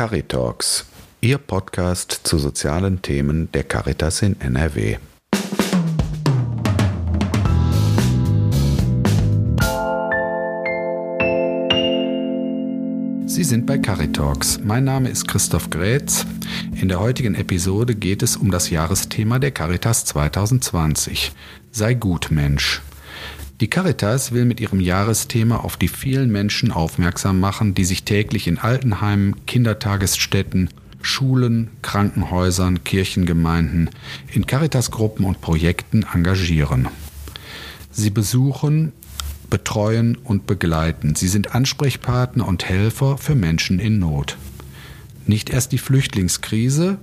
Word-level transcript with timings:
Caritalks, 0.00 0.86
Ihr 1.20 1.36
Podcast 1.36 2.20
zu 2.24 2.38
sozialen 2.38 3.02
Themen 3.02 3.52
der 3.52 3.64
Caritas 3.64 4.22
in 4.22 4.40
NRW. 4.40 4.96
Sie 13.26 13.44
sind 13.44 13.66
bei 13.66 13.76
Caritalks. 13.76 14.58
Mein 14.64 14.84
Name 14.84 15.10
ist 15.10 15.28
Christoph 15.28 15.68
Grätz. 15.68 16.24
In 16.74 16.88
der 16.88 16.98
heutigen 16.98 17.34
Episode 17.34 17.94
geht 17.94 18.22
es 18.22 18.38
um 18.38 18.50
das 18.50 18.70
Jahresthema 18.70 19.38
der 19.38 19.50
Caritas 19.50 20.06
2020. 20.06 21.32
Sei 21.72 21.92
gut, 21.92 22.30
Mensch. 22.30 22.80
Die 23.60 23.68
Caritas 23.68 24.32
will 24.32 24.46
mit 24.46 24.58
ihrem 24.58 24.80
Jahresthema 24.80 25.56
auf 25.56 25.76
die 25.76 25.88
vielen 25.88 26.32
Menschen 26.32 26.72
aufmerksam 26.72 27.40
machen, 27.40 27.74
die 27.74 27.84
sich 27.84 28.04
täglich 28.04 28.46
in 28.46 28.56
Altenheimen, 28.56 29.44
Kindertagesstätten, 29.44 30.70
Schulen, 31.02 31.68
Krankenhäusern, 31.82 32.84
Kirchengemeinden, 32.84 33.90
in 34.32 34.46
Caritasgruppen 34.46 35.26
und 35.26 35.42
Projekten 35.42 36.06
engagieren. 36.10 36.88
Sie 37.90 38.08
besuchen, 38.08 38.92
betreuen 39.50 40.16
und 40.16 40.46
begleiten. 40.46 41.14
Sie 41.14 41.28
sind 41.28 41.54
Ansprechpartner 41.54 42.48
und 42.48 42.66
Helfer 42.66 43.18
für 43.18 43.34
Menschen 43.34 43.78
in 43.78 43.98
Not. 43.98 44.38
Nicht 45.26 45.50
erst 45.50 45.72
die 45.72 45.78
Flüchtlingskrise 45.78 46.96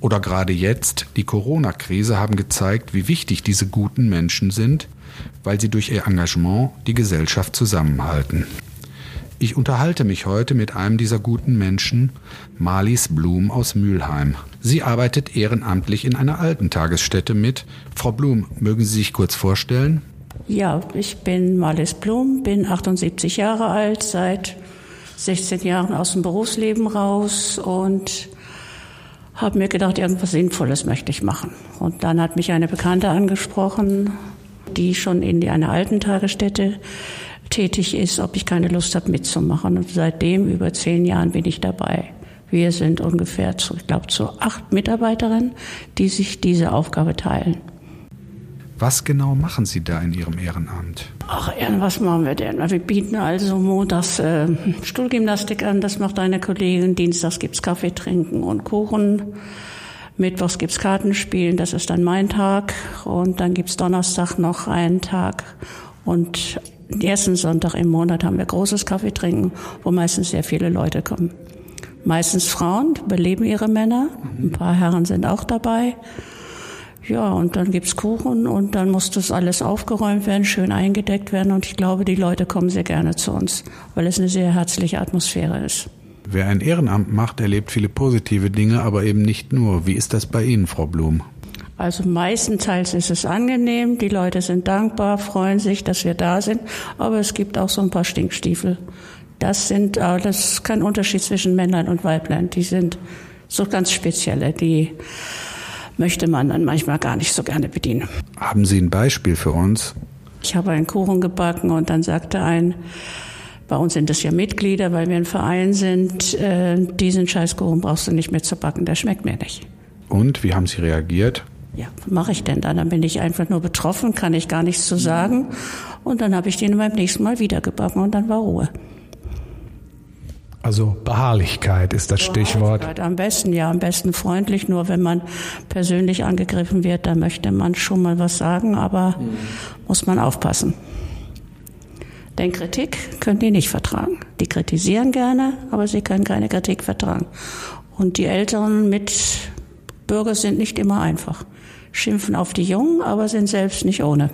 oder 0.00 0.20
gerade 0.20 0.52
jetzt 0.52 1.06
die 1.16 1.24
Corona-Krise 1.24 2.18
haben 2.18 2.36
gezeigt, 2.36 2.92
wie 2.92 3.08
wichtig 3.08 3.42
diese 3.42 3.66
guten 3.66 4.10
Menschen 4.10 4.50
sind– 4.50 4.88
weil 5.44 5.60
sie 5.60 5.68
durch 5.68 5.90
ihr 5.90 6.06
Engagement 6.06 6.70
die 6.86 6.94
Gesellschaft 6.94 7.56
zusammenhalten. 7.56 8.46
Ich 9.38 9.56
unterhalte 9.56 10.04
mich 10.04 10.26
heute 10.26 10.54
mit 10.54 10.76
einem 10.76 10.98
dieser 10.98 11.18
guten 11.18 11.58
Menschen, 11.58 12.12
Marlies 12.58 13.08
Blum 13.08 13.50
aus 13.50 13.74
Mülheim. 13.74 14.36
Sie 14.60 14.84
arbeitet 14.84 15.36
ehrenamtlich 15.36 16.04
in 16.04 16.14
einer 16.14 16.38
alten 16.38 16.70
Tagesstätte 16.70 17.34
mit. 17.34 17.66
Frau 17.96 18.12
Blum, 18.12 18.46
mögen 18.60 18.84
Sie 18.84 18.94
sich 18.94 19.12
kurz 19.12 19.34
vorstellen? 19.34 20.02
Ja, 20.46 20.80
ich 20.94 21.18
bin 21.18 21.58
Marlies 21.58 21.94
Blum, 21.94 22.44
bin 22.44 22.66
78 22.66 23.36
Jahre 23.36 23.66
alt, 23.66 24.04
seit 24.04 24.56
16 25.16 25.62
Jahren 25.62 25.92
aus 25.92 26.12
dem 26.12 26.22
Berufsleben 26.22 26.86
raus 26.86 27.58
und 27.58 28.28
habe 29.34 29.58
mir 29.58 29.68
gedacht, 29.68 29.98
irgendwas 29.98 30.30
Sinnvolles 30.30 30.84
möchte 30.84 31.10
ich 31.10 31.22
machen. 31.22 31.50
Und 31.80 32.04
dann 32.04 32.20
hat 32.20 32.36
mich 32.36 32.52
eine 32.52 32.68
Bekannte 32.68 33.08
angesprochen, 33.08 34.12
die 34.72 34.94
schon 34.94 35.22
in 35.22 35.48
einer 35.48 35.70
alten 35.70 36.00
Tagesstätte 36.00 36.74
tätig 37.50 37.96
ist, 37.96 38.18
ob 38.18 38.36
ich 38.36 38.46
keine 38.46 38.68
Lust 38.68 38.94
habe 38.94 39.10
mitzumachen. 39.10 39.76
Und 39.76 39.90
seitdem, 39.90 40.48
über 40.48 40.72
zehn 40.72 41.04
Jahren, 41.04 41.32
bin 41.32 41.44
ich 41.44 41.60
dabei. 41.60 42.12
Wir 42.50 42.72
sind 42.72 43.00
ungefähr, 43.00 43.56
zu, 43.56 43.76
ich 43.76 43.86
glaube, 43.86 44.08
zu 44.08 44.28
acht 44.40 44.72
Mitarbeiterinnen, 44.72 45.52
die 45.98 46.08
sich 46.08 46.40
diese 46.40 46.72
Aufgabe 46.72 47.16
teilen. 47.16 47.56
Was 48.78 49.04
genau 49.04 49.36
machen 49.36 49.64
Sie 49.64 49.84
da 49.84 50.00
in 50.00 50.12
Ihrem 50.12 50.38
Ehrenamt? 50.38 51.06
Ach, 51.28 51.52
was 51.78 52.00
machen 52.00 52.24
wir 52.24 52.34
denn? 52.34 52.58
Wir 52.58 52.78
bieten 52.80 53.14
also 53.14 53.56
montags 53.56 54.18
äh, 54.18 54.48
Stuhlgymnastik 54.82 55.62
an, 55.62 55.80
das 55.80 56.00
macht 56.00 56.18
eine 56.18 56.40
Kollegin. 56.40 56.96
Dienstags 56.96 57.38
gibt's 57.38 57.62
Kaffee 57.62 57.94
trinken 57.94 58.42
und 58.42 58.64
Kuchen. 58.64 59.34
Mittwochs 60.16 60.58
gibt's 60.58 60.78
Kartenspielen, 60.78 61.56
das 61.56 61.72
ist 61.72 61.90
dann 61.90 62.02
mein 62.02 62.28
Tag. 62.28 62.74
Und 63.04 63.40
dann 63.40 63.54
gibt's 63.54 63.76
Donnerstag 63.76 64.38
noch 64.38 64.68
einen 64.68 65.00
Tag. 65.00 65.44
Und 66.04 66.60
den 66.88 67.00
ersten 67.00 67.36
Sonntag 67.36 67.74
im 67.74 67.88
Monat 67.88 68.24
haben 68.24 68.38
wir 68.38 68.44
großes 68.44 68.86
Kaffee 68.86 69.12
trinken, 69.12 69.52
wo 69.82 69.90
meistens 69.90 70.30
sehr 70.30 70.44
viele 70.44 70.68
Leute 70.68 71.02
kommen. 71.02 71.32
Meistens 72.04 72.48
Frauen, 72.48 72.94
beleben 73.06 73.44
ihre 73.44 73.68
Männer. 73.68 74.08
Ein 74.38 74.50
paar 74.50 74.74
Herren 74.74 75.04
sind 75.04 75.24
auch 75.24 75.44
dabei. 75.44 75.96
Ja, 77.06 77.32
und 77.32 77.56
dann 77.56 77.70
gibt's 77.70 77.96
Kuchen 77.96 78.46
und 78.46 78.74
dann 78.74 78.90
muss 78.90 79.10
das 79.10 79.32
alles 79.32 79.60
aufgeräumt 79.60 80.26
werden, 80.26 80.44
schön 80.44 80.70
eingedeckt 80.70 81.32
werden. 81.32 81.52
Und 81.52 81.66
ich 81.66 81.76
glaube, 81.76 82.04
die 82.04 82.14
Leute 82.14 82.46
kommen 82.46 82.70
sehr 82.70 82.84
gerne 82.84 83.16
zu 83.16 83.32
uns, 83.32 83.64
weil 83.94 84.06
es 84.06 84.18
eine 84.18 84.28
sehr 84.28 84.54
herzliche 84.54 85.00
Atmosphäre 85.00 85.64
ist. 85.64 85.88
Wer 86.24 86.46
ein 86.46 86.60
Ehrenamt 86.60 87.12
macht, 87.12 87.40
erlebt 87.40 87.70
viele 87.70 87.88
positive 87.88 88.50
Dinge, 88.50 88.82
aber 88.82 89.04
eben 89.04 89.22
nicht 89.22 89.52
nur. 89.52 89.86
Wie 89.86 89.94
ist 89.94 90.14
das 90.14 90.26
bei 90.26 90.44
Ihnen, 90.44 90.66
Frau 90.66 90.86
Blum? 90.86 91.22
Also 91.78 92.04
meistenteils 92.04 92.94
ist 92.94 93.10
es 93.10 93.26
angenehm, 93.26 93.98
die 93.98 94.08
Leute 94.08 94.40
sind 94.40 94.68
dankbar, 94.68 95.18
freuen 95.18 95.58
sich, 95.58 95.82
dass 95.82 96.04
wir 96.04 96.14
da 96.14 96.40
sind, 96.40 96.60
aber 96.96 97.18
es 97.18 97.34
gibt 97.34 97.58
auch 97.58 97.68
so 97.68 97.80
ein 97.80 97.90
paar 97.90 98.04
Stinkstiefel. 98.04 98.78
Das 99.40 99.66
sind, 99.66 99.96
äh, 99.96 100.20
das 100.20 100.52
ist 100.52 100.64
kein 100.64 100.82
Unterschied 100.82 101.22
zwischen 101.22 101.56
Männlein 101.56 101.88
und 101.88 102.04
Weiblein. 102.04 102.50
Die 102.50 102.62
sind 102.62 102.98
so 103.48 103.66
ganz 103.66 103.90
spezielle, 103.90 104.52
die 104.52 104.92
möchte 105.96 106.28
man 106.28 106.50
dann 106.50 106.64
manchmal 106.64 106.98
gar 106.98 107.16
nicht 107.16 107.32
so 107.32 107.42
gerne 107.42 107.68
bedienen. 107.68 108.08
Haben 108.38 108.64
Sie 108.64 108.78
ein 108.78 108.90
Beispiel 108.90 109.34
für 109.34 109.50
uns? 109.50 109.94
Ich 110.42 110.54
habe 110.54 110.70
einen 110.70 110.86
Kuchen 110.86 111.20
gebacken 111.20 111.70
und 111.70 111.90
dann 111.90 112.02
sagte 112.02 112.40
ein 112.40 112.74
bei 113.72 113.78
uns 113.78 113.94
sind 113.94 114.10
es 114.10 114.22
ja 114.22 114.32
Mitglieder, 114.32 114.92
weil 114.92 115.08
wir 115.08 115.16
ein 115.16 115.24
Verein 115.24 115.72
sind. 115.72 116.34
Äh, 116.34 116.76
diesen 116.78 117.26
Scheißkuchen 117.26 117.80
brauchst 117.80 118.06
du 118.06 118.12
nicht 118.12 118.30
mehr 118.30 118.42
zu 118.42 118.54
backen, 118.54 118.84
der 118.84 118.96
schmeckt 118.96 119.24
mir 119.24 119.38
nicht. 119.38 119.66
Und 120.10 120.44
wie 120.44 120.52
haben 120.52 120.66
Sie 120.66 120.82
reagiert? 120.82 121.42
Ja, 121.74 121.86
was 121.96 122.12
mache 122.12 122.32
ich 122.32 122.44
denn 122.44 122.60
dann? 122.60 122.76
Dann 122.76 122.90
bin 122.90 123.02
ich 123.02 123.22
einfach 123.22 123.48
nur 123.48 123.60
betroffen, 123.60 124.14
kann 124.14 124.34
ich 124.34 124.48
gar 124.48 124.62
nichts 124.62 124.86
zu 124.86 124.96
sagen. 124.96 125.46
Und 126.04 126.20
dann 126.20 126.34
habe 126.34 126.50
ich 126.50 126.58
den 126.58 126.76
beim 126.76 126.92
nächsten 126.92 127.22
Mal 127.22 127.38
wieder 127.38 127.62
gebacken 127.62 128.02
und 128.02 128.14
dann 128.14 128.28
war 128.28 128.40
Ruhe. 128.40 128.68
Also 130.60 130.94
Beharrlichkeit 131.02 131.94
ist 131.94 132.12
das 132.12 132.20
Stichwort. 132.20 133.00
Am 133.00 133.16
besten, 133.16 133.54
ja, 133.54 133.70
am 133.70 133.78
besten 133.78 134.12
freundlich. 134.12 134.68
Nur 134.68 134.88
wenn 134.88 135.00
man 135.00 135.22
persönlich 135.70 136.24
angegriffen 136.24 136.84
wird, 136.84 137.06
dann 137.06 137.18
möchte 137.18 137.50
man 137.52 137.74
schon 137.74 138.02
mal 138.02 138.18
was 138.18 138.36
sagen, 138.36 138.74
aber 138.74 139.16
mhm. 139.18 139.30
muss 139.88 140.04
man 140.04 140.18
aufpassen. 140.18 140.74
Denn 142.38 142.52
Kritik 142.52 143.20
können 143.20 143.38
die 143.38 143.50
nicht 143.50 143.68
vertragen. 143.68 144.20
Die 144.40 144.46
kritisieren 144.46 145.12
gerne, 145.12 145.54
aber 145.70 145.86
sie 145.86 146.02
können 146.02 146.24
keine 146.24 146.48
Kritik 146.48 146.82
vertragen. 146.82 147.26
Und 147.98 148.16
die 148.18 148.24
älteren 148.24 148.88
Mitbürger 148.88 150.34
sind 150.34 150.58
nicht 150.58 150.78
immer 150.78 151.00
einfach. 151.00 151.44
Schimpfen 151.92 152.34
auf 152.34 152.54
die 152.54 152.64
Jungen, 152.64 153.02
aber 153.02 153.28
sind 153.28 153.48
selbst 153.48 153.84
nicht 153.84 154.02
ohne. 154.02 154.30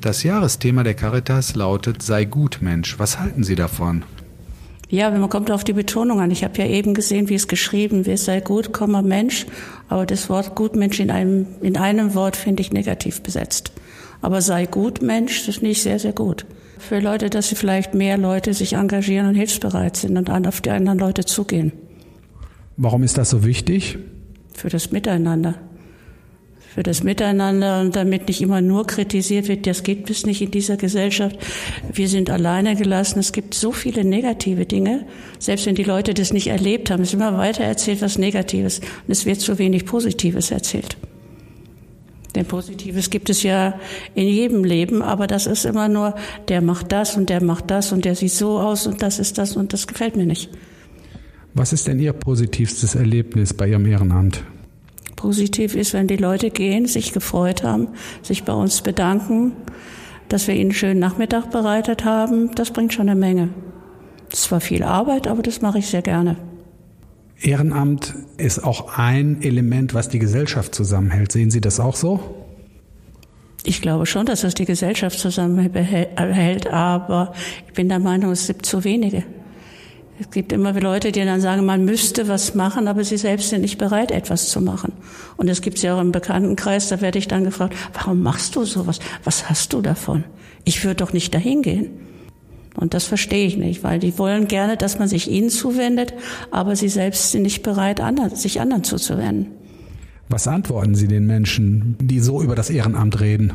Das 0.00 0.22
Jahresthema 0.22 0.82
der 0.82 0.94
Caritas 0.94 1.54
lautet 1.54 2.02
Sei 2.02 2.24
gut, 2.24 2.58
Mensch. 2.60 2.98
Was 2.98 3.18
halten 3.18 3.42
Sie 3.42 3.54
davon? 3.54 4.04
Ja, 4.88 5.10
man 5.10 5.28
kommt 5.30 5.50
auf 5.50 5.62
die 5.62 5.72
Betonung 5.72 6.20
an. 6.20 6.30
Ich 6.30 6.42
habe 6.42 6.58
ja 6.58 6.66
eben 6.66 6.94
gesehen, 6.94 7.28
wie 7.28 7.34
es 7.34 7.48
geschrieben 7.48 8.06
wird, 8.06 8.18
sei 8.18 8.40
gut, 8.40 8.70
Mensch. 9.04 9.46
Aber 9.88 10.04
das 10.04 10.28
Wort 10.28 10.56
Gutmensch 10.56 10.98
in 10.98 11.10
einem, 11.10 11.46
in 11.60 11.76
einem 11.76 12.14
Wort 12.14 12.34
finde 12.34 12.62
ich 12.62 12.72
negativ 12.72 13.22
besetzt. 13.22 13.72
Aber 14.20 14.42
sei 14.42 14.66
gut 14.66 15.02
Mensch, 15.02 15.46
das 15.46 15.56
ist 15.56 15.62
nicht 15.62 15.82
sehr, 15.82 15.98
sehr 15.98 16.12
gut. 16.12 16.46
Für 16.78 16.98
Leute, 16.98 17.30
dass 17.30 17.48
sie 17.48 17.54
vielleicht 17.56 17.94
mehr 17.94 18.16
Leute 18.16 18.54
sich 18.54 18.74
engagieren 18.74 19.28
und 19.28 19.34
hilfsbereit 19.34 19.96
sind 19.96 20.16
und 20.16 20.46
auf 20.46 20.60
die 20.60 20.70
anderen 20.70 20.98
Leute 20.98 21.24
zugehen. 21.24 21.72
Warum 22.76 23.02
ist 23.02 23.18
das 23.18 23.30
so 23.30 23.44
wichtig? 23.44 23.98
Für 24.54 24.70
das 24.70 24.90
Miteinander. 24.90 25.56
Für 26.74 26.82
das 26.84 27.02
Miteinander 27.02 27.80
und 27.80 27.96
damit 27.96 28.28
nicht 28.28 28.40
immer 28.40 28.60
nur 28.60 28.86
kritisiert 28.86 29.48
wird, 29.48 29.66
das 29.66 29.82
geht 29.82 30.06
bis 30.06 30.24
nicht 30.24 30.40
in 30.40 30.52
dieser 30.52 30.76
Gesellschaft. 30.76 31.36
Wir 31.92 32.08
sind 32.08 32.30
alleine 32.30 32.76
gelassen. 32.76 33.18
Es 33.18 33.32
gibt 33.32 33.54
so 33.54 33.72
viele 33.72 34.04
negative 34.04 34.66
Dinge. 34.66 35.04
Selbst 35.40 35.66
wenn 35.66 35.74
die 35.74 35.82
Leute 35.82 36.14
das 36.14 36.32
nicht 36.32 36.46
erlebt 36.46 36.90
haben, 36.90 37.02
es 37.02 37.08
ist 37.08 37.14
immer 37.14 37.36
weiter 37.36 37.64
erzählt 37.64 38.00
was 38.02 38.18
Negatives 38.18 38.78
und 38.78 39.10
es 39.10 39.26
wird 39.26 39.40
zu 39.40 39.58
wenig 39.58 39.84
Positives 39.84 40.52
erzählt. 40.52 40.96
Denn 42.34 42.46
Positives 42.46 43.10
gibt 43.10 43.28
es 43.30 43.42
ja 43.42 43.74
in 44.14 44.26
jedem 44.26 44.64
Leben, 44.64 45.02
aber 45.02 45.26
das 45.26 45.46
ist 45.46 45.64
immer 45.64 45.88
nur, 45.88 46.14
der 46.48 46.60
macht 46.60 46.92
das 46.92 47.16
und 47.16 47.28
der 47.28 47.42
macht 47.42 47.70
das 47.70 47.92
und 47.92 48.04
der 48.04 48.14
sieht 48.14 48.32
so 48.32 48.58
aus 48.58 48.86
und 48.86 49.02
das 49.02 49.18
ist 49.18 49.38
das 49.38 49.56
und 49.56 49.72
das 49.72 49.86
gefällt 49.86 50.16
mir 50.16 50.26
nicht. 50.26 50.50
Was 51.54 51.72
ist 51.72 51.88
denn 51.88 51.98
Ihr 51.98 52.12
positivstes 52.12 52.94
Erlebnis 52.94 53.52
bei 53.52 53.68
Ihrem 53.68 53.86
Ehrenamt? 53.86 54.44
Positiv 55.16 55.74
ist, 55.74 55.92
wenn 55.92 56.06
die 56.06 56.16
Leute 56.16 56.50
gehen, 56.50 56.86
sich 56.86 57.12
gefreut 57.12 57.62
haben, 57.64 57.88
sich 58.22 58.44
bei 58.44 58.52
uns 58.52 58.80
bedanken, 58.80 59.52
dass 60.28 60.46
wir 60.46 60.54
ihnen 60.54 60.70
einen 60.70 60.72
schönen 60.72 61.00
Nachmittag 61.00 61.50
bereitet 61.50 62.04
haben. 62.04 62.54
Das 62.54 62.70
bringt 62.70 62.94
schon 62.94 63.08
eine 63.08 63.18
Menge. 63.18 63.50
Das 64.30 64.42
zwar 64.42 64.60
viel 64.60 64.82
Arbeit, 64.82 65.26
aber 65.26 65.42
das 65.42 65.60
mache 65.60 65.78
ich 65.78 65.88
sehr 65.88 66.02
gerne. 66.02 66.36
Ehrenamt 67.40 68.14
ist 68.36 68.62
auch 68.62 68.98
ein 68.98 69.42
Element, 69.42 69.94
was 69.94 70.08
die 70.08 70.18
Gesellschaft 70.18 70.74
zusammenhält. 70.74 71.32
Sehen 71.32 71.50
Sie 71.50 71.60
das 71.60 71.80
auch 71.80 71.96
so? 71.96 72.20
Ich 73.64 73.82
glaube 73.82 74.06
schon, 74.06 74.26
dass 74.26 74.40
das 74.42 74.54
die 74.54 74.64
Gesellschaft 74.64 75.18
zusammenhält, 75.18 76.66
aber 76.66 77.34
ich 77.66 77.74
bin 77.74 77.88
der 77.88 77.98
Meinung, 77.98 78.30
es 78.30 78.46
gibt 78.46 78.64
zu 78.64 78.84
wenige. 78.84 79.24
Es 80.18 80.30
gibt 80.30 80.52
immer 80.52 80.78
Leute, 80.78 81.12
die 81.12 81.24
dann 81.24 81.40
sagen, 81.40 81.64
man 81.64 81.84
müsste 81.84 82.28
was 82.28 82.54
machen, 82.54 82.88
aber 82.88 83.04
sie 83.04 83.16
selbst 83.16 83.48
sind 83.48 83.62
nicht 83.62 83.78
bereit, 83.78 84.10
etwas 84.10 84.50
zu 84.50 84.60
machen. 84.60 84.92
Und 85.38 85.48
es 85.48 85.62
gibt 85.62 85.80
ja 85.80 85.96
auch 85.96 86.00
im 86.00 86.12
Bekanntenkreis, 86.12 86.88
da 86.88 87.00
werde 87.00 87.18
ich 87.18 87.26
dann 87.26 87.44
gefragt, 87.44 87.74
warum 87.94 88.22
machst 88.22 88.54
du 88.56 88.64
sowas? 88.64 88.98
Was 89.24 89.48
hast 89.48 89.72
du 89.72 89.80
davon? 89.80 90.24
Ich 90.64 90.84
würde 90.84 90.96
doch 90.96 91.14
nicht 91.14 91.34
dahin 91.34 91.62
gehen. 91.62 91.90
Und 92.80 92.94
das 92.94 93.04
verstehe 93.04 93.46
ich 93.46 93.56
nicht, 93.56 93.84
weil 93.84 93.98
die 93.98 94.18
wollen 94.18 94.48
gerne, 94.48 94.76
dass 94.76 94.98
man 94.98 95.06
sich 95.06 95.30
ihnen 95.30 95.50
zuwendet, 95.50 96.14
aber 96.50 96.74
sie 96.74 96.88
selbst 96.88 97.30
sind 97.30 97.42
nicht 97.42 97.62
bereit, 97.62 98.00
sich 98.34 98.60
anderen 98.60 98.84
zuzuwenden. 98.84 99.48
Was 100.28 100.48
antworten 100.48 100.94
Sie 100.94 101.08
den 101.08 101.26
Menschen, 101.26 101.96
die 102.00 102.20
so 102.20 102.40
über 102.40 102.54
das 102.54 102.70
Ehrenamt 102.70 103.20
reden? 103.20 103.52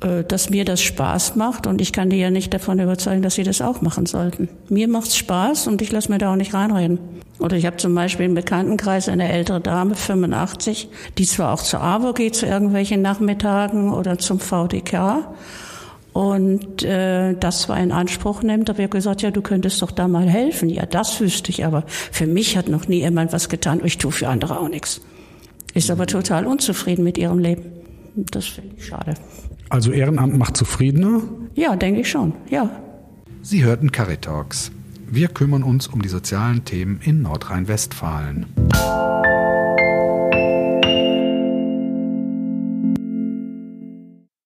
Äh, 0.00 0.24
dass 0.24 0.50
mir 0.50 0.64
das 0.64 0.82
Spaß 0.82 1.36
macht 1.36 1.66
und 1.66 1.80
ich 1.80 1.92
kann 1.92 2.10
die 2.10 2.18
ja 2.18 2.30
nicht 2.30 2.52
davon 2.52 2.78
überzeugen, 2.78 3.22
dass 3.22 3.34
sie 3.34 3.44
das 3.44 3.62
auch 3.62 3.80
machen 3.80 4.04
sollten. 4.04 4.48
Mir 4.68 4.88
macht's 4.88 5.16
Spaß 5.16 5.68
und 5.68 5.80
ich 5.80 5.90
lasse 5.90 6.12
mir 6.12 6.18
da 6.18 6.32
auch 6.32 6.36
nicht 6.36 6.52
reinreden. 6.52 6.98
Oder 7.38 7.56
ich 7.56 7.64
habe 7.66 7.78
zum 7.78 7.94
Beispiel 7.94 8.26
im 8.26 8.34
Bekanntenkreis 8.34 9.08
eine 9.08 9.30
ältere 9.30 9.60
Dame, 9.60 9.94
85, 9.94 10.88
die 11.18 11.26
zwar 11.26 11.52
auch 11.52 11.62
zur 11.62 11.82
AWO 11.82 12.12
geht, 12.12 12.34
zu 12.34 12.46
irgendwelchen 12.46 13.02
Nachmittagen 13.02 13.92
oder 13.92 14.18
zum 14.18 14.38
VDK 14.38 15.28
und 16.16 16.82
äh, 16.82 17.34
das 17.34 17.60
zwar 17.60 17.78
in 17.78 17.92
Anspruch 17.92 18.42
nimmt, 18.42 18.70
aber 18.70 18.78
ich 18.78 18.84
habe 18.84 18.96
gesagt, 18.96 19.20
ja, 19.20 19.30
du 19.30 19.42
könntest 19.42 19.82
doch 19.82 19.90
da 19.90 20.08
mal 20.08 20.26
helfen. 20.26 20.70
Ja, 20.70 20.86
das 20.86 21.20
wüsste 21.20 21.50
ich, 21.50 21.66
aber 21.66 21.84
für 21.86 22.26
mich 22.26 22.56
hat 22.56 22.70
noch 22.70 22.88
nie 22.88 23.00
jemand 23.00 23.34
was 23.34 23.50
getan. 23.50 23.82
Ich 23.84 23.98
tue 23.98 24.10
für 24.10 24.28
andere 24.28 24.58
auch 24.58 24.70
nichts. 24.70 25.02
Ist 25.74 25.90
aber 25.90 26.06
total 26.06 26.46
unzufrieden 26.46 27.04
mit 27.04 27.18
ihrem 27.18 27.38
Leben. 27.38 27.64
Das 28.14 28.46
finde 28.46 28.76
ich 28.78 28.86
schade. 28.86 29.12
Also 29.68 29.92
Ehrenamt 29.92 30.38
macht 30.38 30.56
zufriedener? 30.56 31.20
Ja, 31.54 31.76
denke 31.76 32.00
ich 32.00 32.10
schon, 32.10 32.32
ja. 32.48 32.70
Sie 33.42 33.62
hörten 33.62 33.92
Caritalks. 33.92 34.70
Wir 35.06 35.28
kümmern 35.28 35.62
uns 35.62 35.86
um 35.86 36.00
die 36.00 36.08
sozialen 36.08 36.64
Themen 36.64 36.98
in 37.04 37.20
Nordrhein-Westfalen. 37.20 38.46